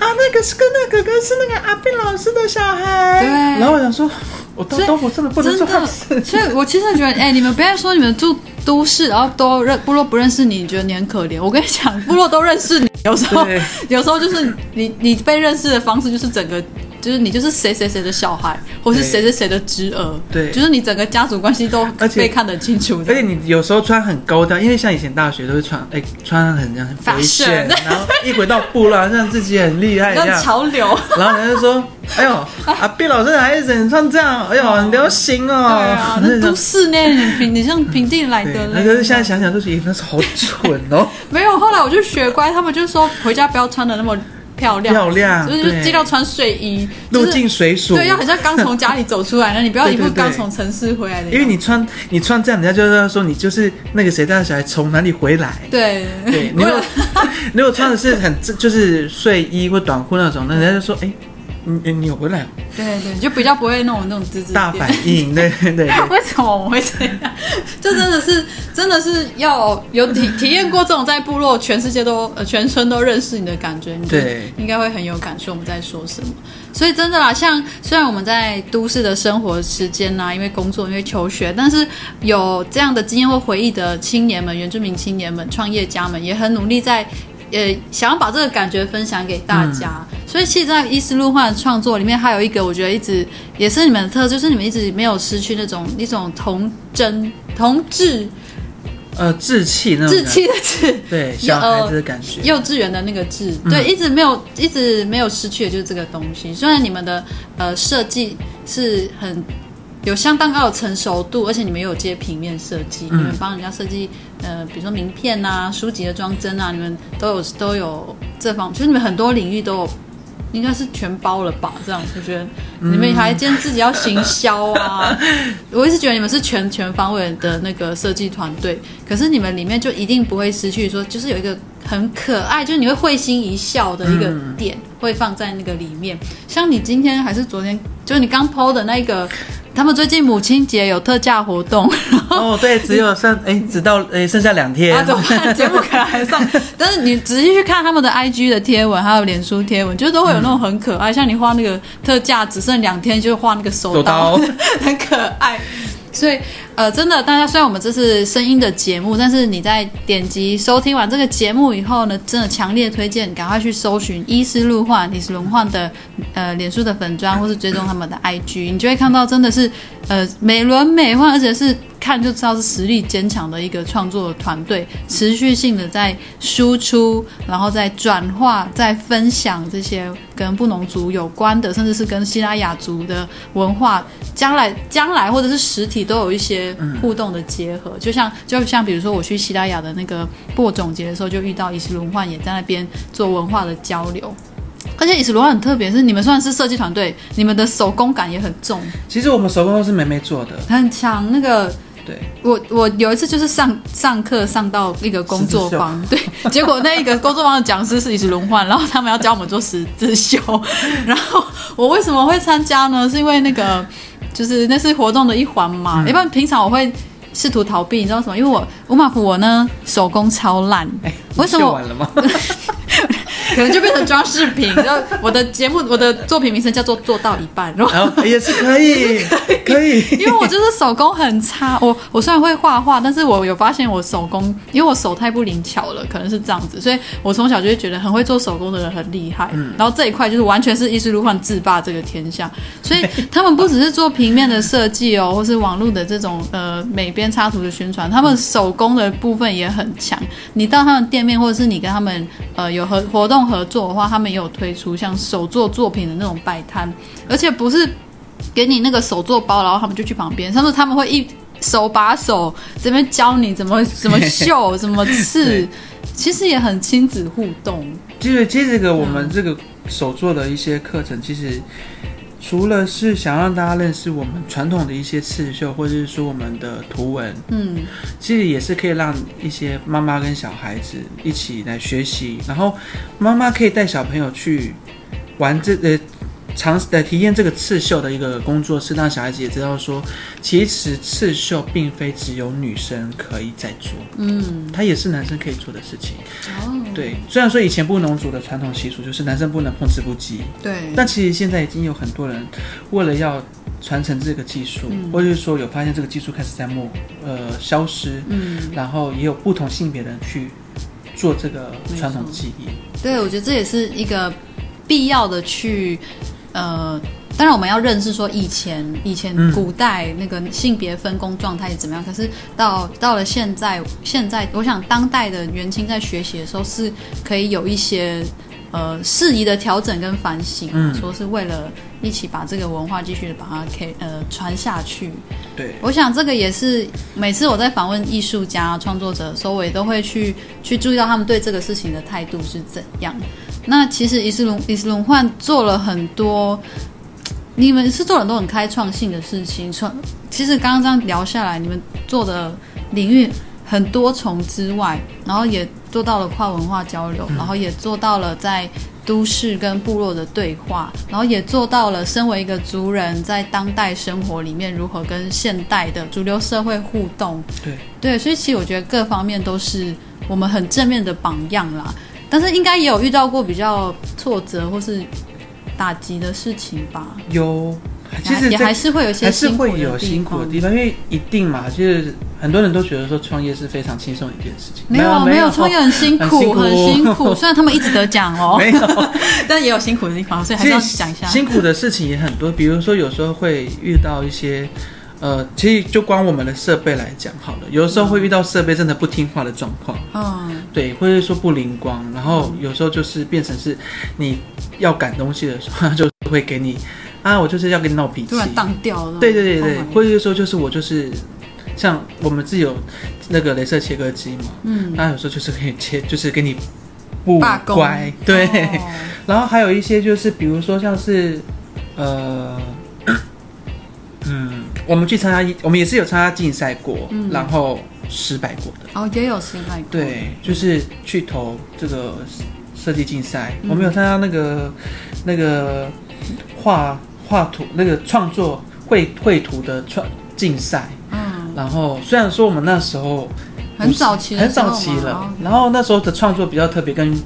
[0.00, 3.20] 那个是跟那个哥哥是那个阿斌老师的小孩。
[3.20, 4.08] 对，然后我想说，
[4.54, 6.24] 我都都我真的不能做坏事。
[6.24, 11.42] 所以，我其实觉得，哎，你们不要说你们住都市，然后都认部落不认识你，你觉得你很可怜。
[11.42, 12.90] 我跟你讲，部落都认识你。
[13.04, 13.46] 有时候，
[13.88, 16.62] 有时候就是你你被认识的方式就是整个。
[17.06, 23.00] 就是你就是谁谁谁的小孩，或是谁谁谁的侄儿，对，就是你整个家族关系都被看得清楚。
[23.06, 30.98] 而且你有时候穿很高调，因为像以前大学都会穿，哎，穿很这样很 fashion，fashion 然后一回到部落，像自己很厉害一样，潮流。
[31.16, 31.80] 然后人家说，
[32.16, 32.32] 哎呦，
[32.64, 35.78] 啊毕老师的孩子你穿这样，哎呦，很流行哦。
[35.78, 38.66] 对啊，那都市呢，你平你像平地来的。
[38.72, 41.06] 那可是现在想想都觉得那是好蠢哦。
[41.30, 44.18] 没有，后来我就学乖，他们就说回家不要穿的那么。
[44.56, 51.30] 漂亮，漂亮，就是尽量穿睡衣，入境随俗，对，要好像刚从家里走出来， 那你不要一副刚从城市回来的。
[51.30, 55.52] 因为你穿你穿这样，人家就是说你就是那个谁家的小孩从哪里回来。
[55.70, 56.80] 对对，如果
[57.52, 61.08] 如果穿的是很 就是睡衣或短裤那种，那人家就说哎。
[61.08, 61.35] 你
[61.66, 62.46] 你有回来？
[62.76, 65.86] 对对，就比较不会那种那种滋滋大反应，对 对对。
[66.08, 67.18] 为什么我会这样？
[67.80, 75.52] 这真的是真的是要有体体验过这种在部落全世界都呃全村都认识你的感觉，你对，应该会很有感受。
[75.52, 76.28] 我们在说什么？
[76.72, 81.84] 所以真的啦，像虽然我们在都市的生活时间呐、啊，因为工作因为求学，但是
[82.20, 87.04] 有这样的经验或回忆的青年们、原住民青年们、创业家们，也很努力在。
[87.52, 98.26] 呃，想要把这个感觉分享给大家，嗯、所以其实，在伊斯路幻的创作里面，还有一个我觉得一直也是你们的特色，就是你们一直没有失去那种一种童真、童稚，
[99.16, 106.52] 呃，稚气那种，稚气的稚，对，小孩子的感觉，幼稚园的那个稚，嗯、对，一直没有，一直没有失去的就是这个东西。
[106.52, 107.24] 虽然你们的
[107.56, 109.44] 呃设计是很。
[110.06, 114.08] 有相当高的成熟度，而且你们也有接平面设计，嗯、你们帮人家设计，
[114.40, 119.88] 呃，比如说名片啊、书籍的装帧啊，你们都有都有这方，其实你们很多领域都有，
[120.52, 121.74] 应该是全包了吧？
[121.84, 122.46] 这样我觉得
[122.78, 136.16] 你们还兼自己要行销啊，嗯、 我一直觉得你们是全全方位的那个设计团队，可是你们里面就一定不会失去说，就是有一个很可爱，就是你会会心一笑的一个点，会放在那个里面。
[136.16, 139.28] 嗯、像你今天还是昨天，就是你刚 PO 的那个。
[139.76, 145.52] 他们最近母亲节有特价活动，然后哦，对，只有剩哎，只到哎剩下两天，啊，怎么办？
[145.54, 146.40] 节目可能还上，
[146.78, 155.60] 但是你仔细去看他们的 IG 的贴文，还有脸书贴文，就是都会有那种很可爱，嗯、像你画那个特价只剩两天，就画那个手刀，手刀 很可爱。
[156.16, 156.38] 所以
[156.74, 165.90] 呃，真的，大家虽然我们这是声音的节目，但是你在点击收听完这个节目以后呢，真的强烈推荐赶快去搜寻伊丝路幻、伊丝路幻的
[166.34, 169.70] 呃脸书的粉砖，或是追踪他们的 IG，你就会看到真的是
[170.08, 171.76] 呃美轮美奂，而且是。
[172.06, 187.98] 看就知道是实力坚强的一个创作团队，持续性的在输出，然后在转化，在分享这些跟布农族有关的，甚至是跟西拉雅族的文化，将来将来或者是实体都有一些互动的结合。
[187.98, 194.32] 就像就像比如说我去西拉雅的那个播种节的时候，就遇到伊丝路幻也在那边做文化的交流。
[194.96, 198.80] 而且伊丝路幻很特别，是你们虽然是设计团队，你们的手工感也很重。
[199.08, 201.74] 其实我们手工都是妹妹做的，很强那个。
[202.06, 206.18] 对，我我有一次就是上上课上到一个工作坊， 对，
[206.50, 210.38] 结果那一个工作坊的讲师是一直轮换，然后他们要教我们做十字绣，
[211.04, 213.10] 然后我为什么会参加呢？
[213.10, 213.84] 是因为那个
[214.32, 216.92] 就是那是活动的一环嘛，嗯、一般平常我会
[217.34, 218.38] 试图逃避，你知道什么？
[218.38, 221.72] 因为我五马虎我呢手工超烂，哎，为什么？
[221.72, 222.08] 完了吗？
[223.56, 224.72] 可能就变成装饰品。
[224.76, 229.24] 然后我的节目，我的作品名称叫做做到一半，然后也是可以，
[229.64, 230.04] 可以。
[230.18, 239.48] 因为我就是手工很差，我我虽然会画画，但是我有发现我手工，因为我手太不灵巧了，可能是这样子，所以我从小就会觉得很会做手工的人很厉害。
[239.54, 242.50] 嗯，然后这一块就是完全是艺术路幻制霸这个天下，
[242.82, 250.20] 所以他们不只是做平面的设计哦，或是网络的这种呃美编插图的宣传，他们手工的部分也很强。
[250.52, 253.45] 你到他们店面，或者是你跟他们呃有合活动。
[253.46, 256.92] 合作的话，他们也有推出像手作作品的那种摆摊，
[257.28, 257.88] 而且不是
[258.54, 261.26] 给你那个手作包，然后他们就去旁边，他说他们会一
[261.60, 265.66] 手把手这边教你怎么怎么绣， 怎么刺，
[266.14, 267.86] 其实也很亲子互动。
[268.18, 269.56] 就是，其实这个我们这个
[269.88, 271.62] 手作的一些课程，其实。
[272.48, 277.78] 除了是想让大家认识我们传统的一些刺绣，或者是说我们的图文，嗯，
[278.20, 282.76] 其实也是可以让一些妈妈跟小孩子一起来学习，然后
[283.18, 284.72] 妈妈可以带小朋友去
[285.38, 285.98] 玩这呃。
[286.56, 290.02] 尝试来体验这个刺绣的一个工作室，让小孩子也知道说，
[290.40, 296.16] 其实刺绣并非只有女生可以在做，嗯，它也是男生可以做的事情。
[296.60, 302.44] 哦，对，虽然说以前布农族的传统习俗就是男生不能碰织布机，对，但其实现在已经有很多人
[302.90, 303.40] 为了要
[303.82, 306.90] 传承这个技术，嗯、或者是说有发现这个技术开始在没
[307.22, 310.48] 呃消失，嗯，然后也有不同性别的人去
[311.14, 312.68] 做这个传统技艺。
[313.02, 314.32] 对，我觉得这也是一个
[314.88, 315.98] 必要的去。
[316.52, 317.00] 呃，
[317.36, 328.24] 当然我们要认识说以前以前古代那个性别分工状态是怎么样，嗯、可是到到了现在，现在我想当代的元青在学习的时候是可以有一些
[328.70, 335.12] 呃适宜的调整跟反省，嗯、说是为了一起把这个文化继续的把它可以呃传下去。
[335.56, 343.14] 对，我想这个也是每次我在访问艺术家创作者的时候，我也都会去去注意到他们对这个事情的态度是怎样。
[343.66, 346.58] 那其实伊斯隆伊丝路幻做了很多，
[347.56, 349.72] 你们是做了很多很开创性的事情。
[349.72, 349.90] 从
[350.30, 352.54] 其实刚刚这样聊下来，你们做的
[352.92, 353.28] 领域
[353.64, 358.68] 很多重之外，然后也做到了跨文化交流，然后也做到了在
[359.04, 367.42] 都市跟部落的对话，然后也做到了身为一个族人在当代生活里面如何跟现代的主流社会互动。
[367.64, 369.94] 对对，所以其实我觉得各方面都是
[370.28, 371.94] 我们很正面的榜样啦。
[372.38, 375.02] 但是应该也有遇到过比较挫折或是
[375.74, 377.16] 打击的事情吧？
[377.30, 377.74] 有，
[378.22, 384.84] 其实也还是会有些辛苦有辛苦的地方，因为一定嘛，就是很多人都觉得说创业是非常轻松一件事情。
[384.88, 387.34] 没有，没有，创业很辛苦，很辛苦。
[387.34, 388.86] 虽然他们一直得奖哦， 没有，
[389.48, 391.26] 但也有辛苦的地方，所以还是要讲一下。
[391.26, 394.68] 辛苦的事情也很多，比如说有时候会遇到一些。
[395.18, 403.76] 呃，其实就光我们的设备来讲好了，有的时候会遇到设备真的不听话的状况，嗯，对，或者说不灵光，然后有时候就是变成是
[404.18, 404.40] 你
[404.78, 406.76] 要赶东西的时候，他就会给你
[407.22, 411.10] 啊，我就是要跟你闹脾气，突然当掉了，对对对对，或者说就是我就是
[411.76, 412.76] 像我们自己有
[413.30, 416.56] 那个镭射切割机嘛，嗯，那有时候就是可以切，就是给你
[417.24, 418.80] 不乖，对，哦、
[419.26, 421.40] 然后还有一些就是比如说像是
[421.96, 422.60] 呃。
[424.86, 428.88] 我们去参加，我们也是有参加竞赛过，嗯、然后失败过的。
[428.94, 429.86] 哦，也有失败过。
[429.90, 432.18] 对，就是去投这个
[432.74, 433.54] 设计竞赛。
[433.62, 434.72] 嗯、我们有参加那个
[435.24, 435.90] 那个
[436.62, 440.88] 画画图那个创作绘绘图的创竞赛。
[441.10, 441.52] 嗯。
[441.56, 443.28] 然后虽然说我们那时候
[443.78, 447.16] 很早期，很早期了，然后那时候的创作比较特别，跟。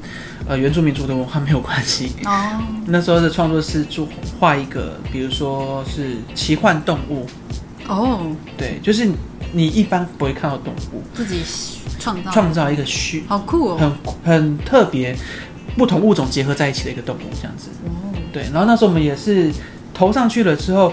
[0.48, 2.10] 呃，原住民族的文化没有关系。
[2.24, 4.08] 哦，那时候的创作是做
[4.40, 7.24] 画一个，比如说是奇幻动物，
[7.90, 9.08] 哦，对，就是
[9.52, 11.02] 你一般不会看到动物。
[11.12, 11.42] 自己
[11.98, 12.30] 创造。
[12.30, 13.92] 创造一个虚，好酷哦，很
[14.24, 15.14] 很特别，
[15.76, 17.68] 不同物种结合在一起的一个动物这样子。
[17.84, 19.50] 哦，对，然后那时候我们也是
[19.92, 20.92] 投上去了之后，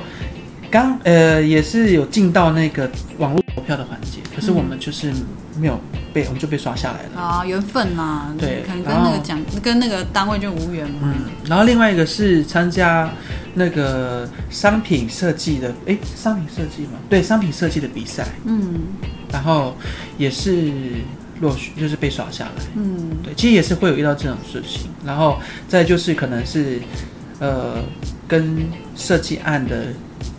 [0.70, 2.90] 刚呃也是有进到那个
[3.20, 5.14] 网络投票的环节，可是我们就是
[5.60, 5.80] 没有
[6.14, 7.22] 被，我们就被刷下来了。
[7.22, 11.14] 啊，缘分嘛，对，可能跟那个奖跟那个单位就无缘嘛。
[11.16, 11.16] 嗯，
[11.48, 13.10] 然后另外一个是参加
[13.58, 18.84] 那个商品设计的，哎，商品设计嘛，对，商品设计的比赛，嗯，
[19.32, 19.76] 然后
[20.18, 20.72] 也是
[21.42, 26.80] 落选，就是被刷下来，嗯，对，其实也是会有遇到这种事情，然后再就是可能是
[27.40, 27.84] 呃
[28.28, 29.88] 跟设计案的。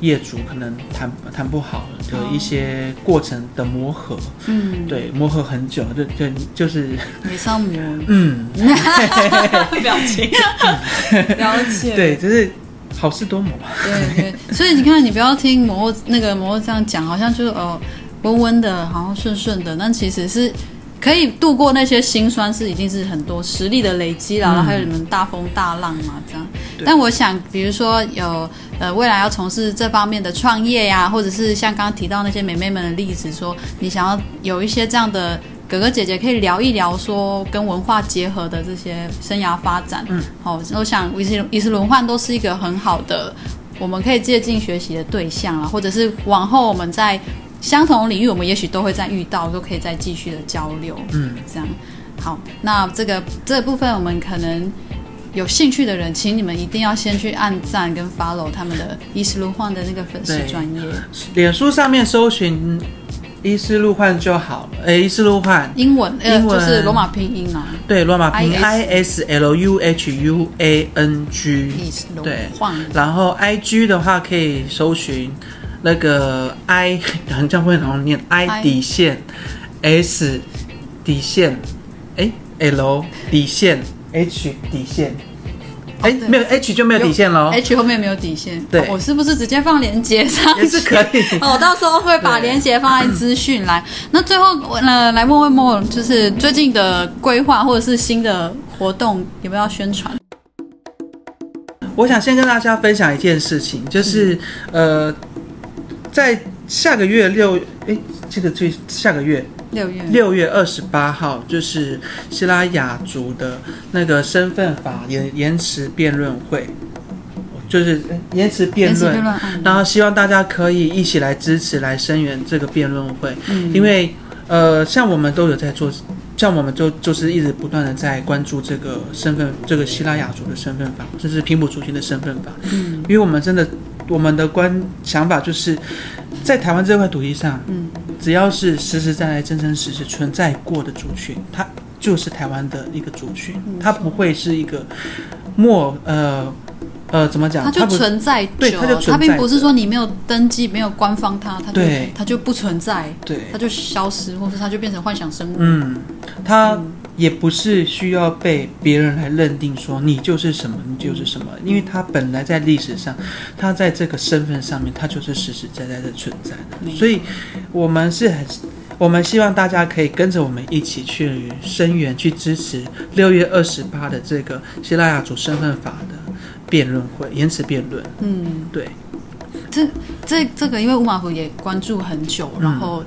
[0.01, 4.17] 业主可能谈谈不好的一些过程的磨合，
[4.47, 6.91] 嗯，对，磨合很久，就就，就是
[7.29, 7.73] 也是要磨，
[8.07, 8.47] 嗯，
[9.83, 10.31] 表情，
[11.37, 12.49] 了解，对，就是
[12.97, 13.53] 好事多磨，
[13.85, 17.81] 对对， 所以你看，你不要听磨那个磨这样讲，好像就是哦
[18.23, 20.53] 温温的，好像顺顺的，但其实是。
[21.01, 26.45] 可以度过那些辛酸，是一定是很多实力的累积啦，然后还有你们大风大浪嘛，这样。
[26.85, 40.05] 但我想，比如说有呃未来要从事这方面的创业呀，或者是像刚刚提到那些美眉们的例子，说你想要有一些这样的哥哥姐姐可以聊一聊，说跟文化结合的这些生涯发展。
[40.09, 43.35] 嗯，好，我想伊斯伊斯轮换都是一个很好的，
[43.79, 47.21] 我们可以借鉴学习的对象啊，或者是往后我们在。
[47.61, 50.97] 相同领域，我们也许都会再遇到，都可以再继续的交流。
[51.13, 51.67] 嗯，这样
[52.21, 52.39] 好。
[52.63, 54.73] 那这个这个部分，我们可能
[55.35, 60.81] 有兴趣的人，请你们一定要先去按赞跟 follow 他们的伊斯轮换的那个粉丝专业。
[61.35, 62.81] 脸书上面搜寻
[63.43, 64.85] 伊斯路换就好了。
[64.87, 67.67] 哎，伊斯路换英文，英文、呃、就是罗马拼音啊。
[67.87, 68.57] 对，罗马拼音。
[68.57, 71.73] I S L U H U A N G。
[72.23, 72.49] 对，
[72.93, 75.31] 然后 I G 的话可以搜寻。
[75.83, 79.23] 那个 I 很像会很容易念 I 底线。
[79.83, 80.41] S
[81.05, 81.59] 底线。
[82.17, 83.81] 哎 L 底线。
[84.11, 85.15] H 底线
[86.03, 88.65] 哎没有 H 就没有底线喽 H 后面没有底线。
[88.71, 90.27] 对，我是不是直接放连接？
[90.29, 91.23] 上 去也是可以。
[91.41, 93.83] 哦，我到时候会把连接放在资讯来。
[94.11, 100.17] 那最后呃来问问莫，就是最近的规划或者是新的活动有没有要宣传？
[101.97, 104.35] 我想先跟大家分享一件事情，就是、
[104.73, 105.15] 嗯、呃。
[106.11, 106.37] 在
[106.67, 107.97] 下个月六，哎，
[108.31, 109.45] 这个最下个月
[109.79, 110.03] 六月。
[110.11, 112.01] 六月二十八号，就是
[112.31, 113.59] 希拉雅族的
[113.93, 116.67] 那个身份法延延迟辩论会，
[117.69, 118.01] 就是
[118.35, 119.23] 延迟辩论，
[119.63, 124.15] 然后希望大家可以一起来支持，来声援这个辩论会，嗯、因为
[124.49, 125.93] 呃，像我们都有在做，
[126.37, 133.67] 像我们就就是一直不断的在关注这个身份，这个希拉雅族的身份法，就是平埔族群的身份法，嗯，因为我们真的。
[134.11, 135.79] 我们的观想法就是，
[136.43, 137.89] 在台湾这块土地上，嗯，
[138.21, 141.67] 只要是实实在在、真真实实存在过的族群，它
[142.01, 144.85] 就是台湾的一个族群，它不会是一个
[145.57, 146.53] 末呃
[147.11, 147.65] 呃怎么讲？
[147.65, 149.13] 它就存在，对，它就存在。
[149.13, 155.57] 它并不是说你没有登记、没有官方它，它它对它就不存在，对，它就消失，或是它就变成幻想生物。
[155.59, 155.97] 嗯，
[156.45, 156.73] 它。
[156.73, 163.15] 嗯也不是需要被别人来认定说你就是什么，你就是什么，因为他本来在历史上，
[163.57, 166.91] 他在这个身份上面，他就是实实在在的存在的。
[166.97, 167.21] 所以，
[167.73, 168.47] 我们是很，
[168.99, 176.33] 我们希望大家可以跟着我们一起去声援、去支持六月二十八的这个希腊雅族身份法的
[176.71, 178.01] 辩论会，延迟辩论。
[178.21, 178.89] 嗯，对。
[179.71, 179.87] 这
[180.25, 183.03] 这这个，因为乌马福也关注很久，然后。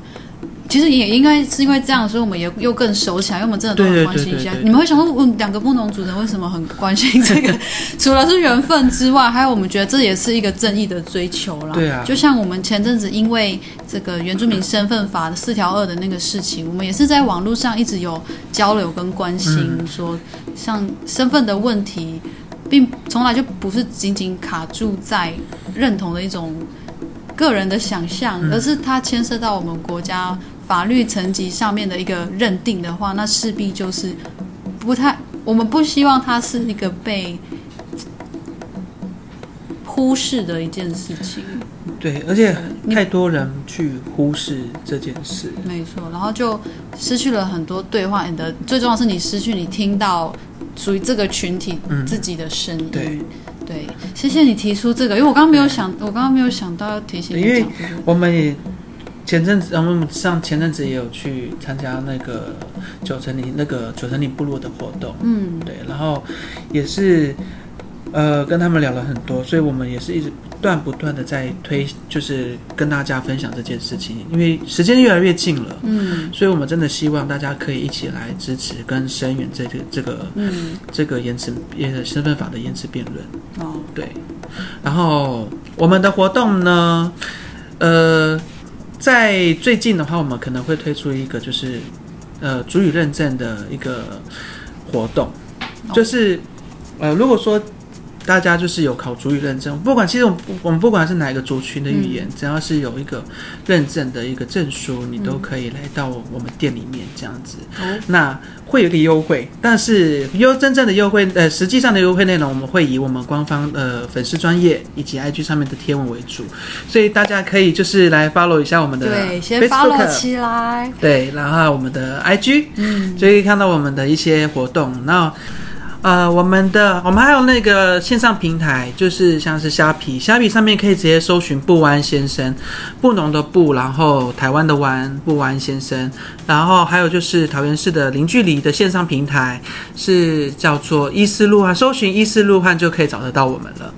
[0.71, 4.53] 其实也应该是因为这样，所以我们也又更熟起来，因为我们真的都很关心一下。
[4.63, 7.53] 你们会想说，问两个不同族人为什么很关心这个？
[7.99, 11.73] 除了是缘分之外，还有我们觉得这也是一个正义的追求啦。
[11.73, 12.05] 对啊。
[12.05, 18.21] 就像我们前阵子因为这个原住民身份法的四条二的那个事情，我们也是在网络上一直有
[18.53, 20.17] 交流跟关心，说
[20.55, 22.21] 像身份的问题，
[22.69, 25.33] 并从来就不是仅仅卡住在
[25.75, 26.55] 认同的一种
[27.35, 30.37] 个人的想象，而是它牵涉到我们国家。
[30.71, 34.15] 法律层级上面的一个认定的话，那势必就是
[34.79, 37.37] 不太，我们不希望它是一个被
[39.85, 41.43] 忽视的一件事情。
[41.99, 42.55] 对，而且
[42.89, 45.51] 太多人去忽视这件事。
[45.65, 46.57] 没错，然后就
[46.97, 48.25] 失去了很多对话。
[48.25, 50.33] 你的最重要是你失去你听到
[50.77, 52.85] 属于这个群体自己的声音。
[52.85, 53.19] 嗯、对，
[53.65, 57.37] 对，谢谢你提出这个，因为我刚刚没有想，我刚刚没有想到要提醒。
[57.37, 57.65] 因为
[58.05, 58.55] 我们也。
[59.25, 62.55] 前阵子，我们上前阵子也有去参加那个
[63.03, 66.23] 九层林那个九层林部落的活动，嗯，对，然后
[66.71, 67.33] 也是
[68.11, 74.17] 呃，跟他们聊了很多，所以我们也是一直不断不断的在推，就是跟大家分享这件事情。
[74.31, 83.65] 因为时间越来越近了，嗯，所以我们真的希望大家可以一起来支持跟声援这个这个，嗯，这个延迟延身份法的延迟辩论。
[83.65, 84.09] 哦，对。
[84.83, 85.47] 然后
[85.77, 87.11] 我们的活动呢，
[87.79, 88.37] 呃，
[89.01, 91.81] 在最近的话，我们可能会推出一个就是
[92.39, 94.21] 呃主语认证的一个
[94.89, 95.29] 活动，
[95.91, 96.39] 就是
[96.99, 97.61] 呃如果说。
[98.25, 103.23] 大家就是有考主语认证，不管其实我们我们不管是哪一个族群的语言，嗯、只要是有一个
[103.65, 107.57] 认证的一个证书，你都可以来到我们店里面这样子。
[107.81, 116.45] 嗯、那会有点优惠，但是优真正的优惠，呃，实际上的优惠内容，我们会以我们官方呃粉丝专业以及 IG 上面的贴文为主，
[116.87, 125.33] 所以大家可以就是来 follow 一下我们的对，先 follow 起来，对，然后我们的 IG，嗯，就可以看到我们的一些活动，那。
[126.01, 132.53] 呃，我们的我们还有那个线上平台，就是像是虾皮，虾皮上面可以直接搜寻布湾先生，
[132.99, 136.11] 布农的布，然后台湾的湾，布湾先生，
[136.47, 139.61] 然后还有就是桃园市的零距离的线上平台，
[139.95, 143.93] 是叫做伊斯路汉，搜寻伊斯路汉就可以找得到我们了。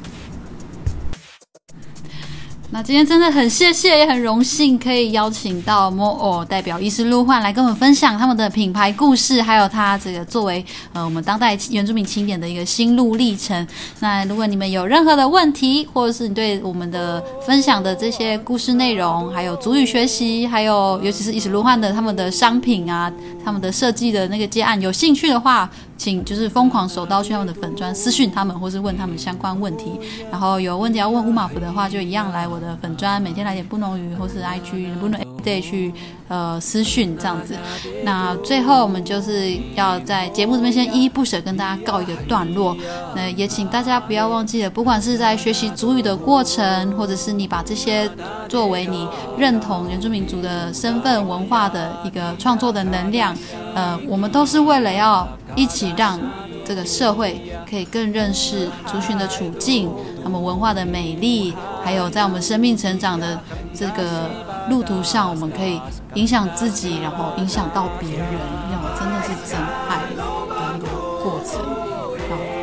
[2.74, 13.68] 那今天真的很谢谢，也很荣幸可以邀请到 Mo'o 代表伊斯路焕来跟我们分享他们的品牌故事，还有他这个作为呃我们当代原住民青年的一个心路历程。
[14.00, 23.14] 那如果你们有任何的问题，或者是你对我们的分享的这些故事内容，还有族语学习，还有尤其是伊斯路焕的他们的商品啊，
[23.46, 25.70] 他们的设计的那个接案有兴趣的话，
[26.04, 29.98] 请就是疯狂手刀去他们的粉砖私讯他们，或是问他们相关问题。
[30.30, 35.94] 然后有问题要问乌马福的话，就一样来我的粉砖，每天来点布农语，或是 IG 布农 day 去
[36.28, 37.56] 呃私讯这样子。
[38.04, 42.76] 那最后我们就是要在节目这边先依依不舍跟大家告一个段落。
[43.16, 48.12] 那也请大家不要忘记了，不管是在学习族语的过程，或者是你把这些
[48.50, 53.34] 作为你认同原住民族的身份文化的一个创作的能量，
[53.74, 55.26] 呃，我们都是为了要。
[55.56, 56.20] 一起让
[56.66, 59.90] 这个社会可以更认识族群的处境，
[60.24, 63.40] 他们文化的美丽，还有在我们生命成长的
[63.74, 64.30] 这个
[64.70, 65.80] 路途上，我们可以
[66.16, 68.26] 影响自己，然后影响到别人，
[68.70, 70.88] 那种真的是真爱的那个
[71.24, 71.60] 过程。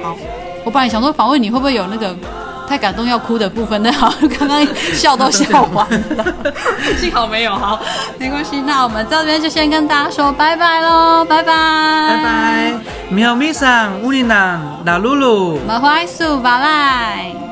[0.03, 0.17] 好，好，
[0.65, 2.17] 我本来想说访问你会不会有那个。
[2.71, 4.65] 太感动要哭的部分，那好，刚刚
[4.95, 5.85] 笑都笑完
[6.17, 6.25] 了，
[6.97, 7.81] 幸好没有，好，
[8.17, 8.61] 没关系。
[8.61, 12.73] 那我们这边就先跟大家说拜拜喽，拜拜，拜拜，
[13.09, 17.50] 喵咪桑乌里南拉露露，马怀素巴赖。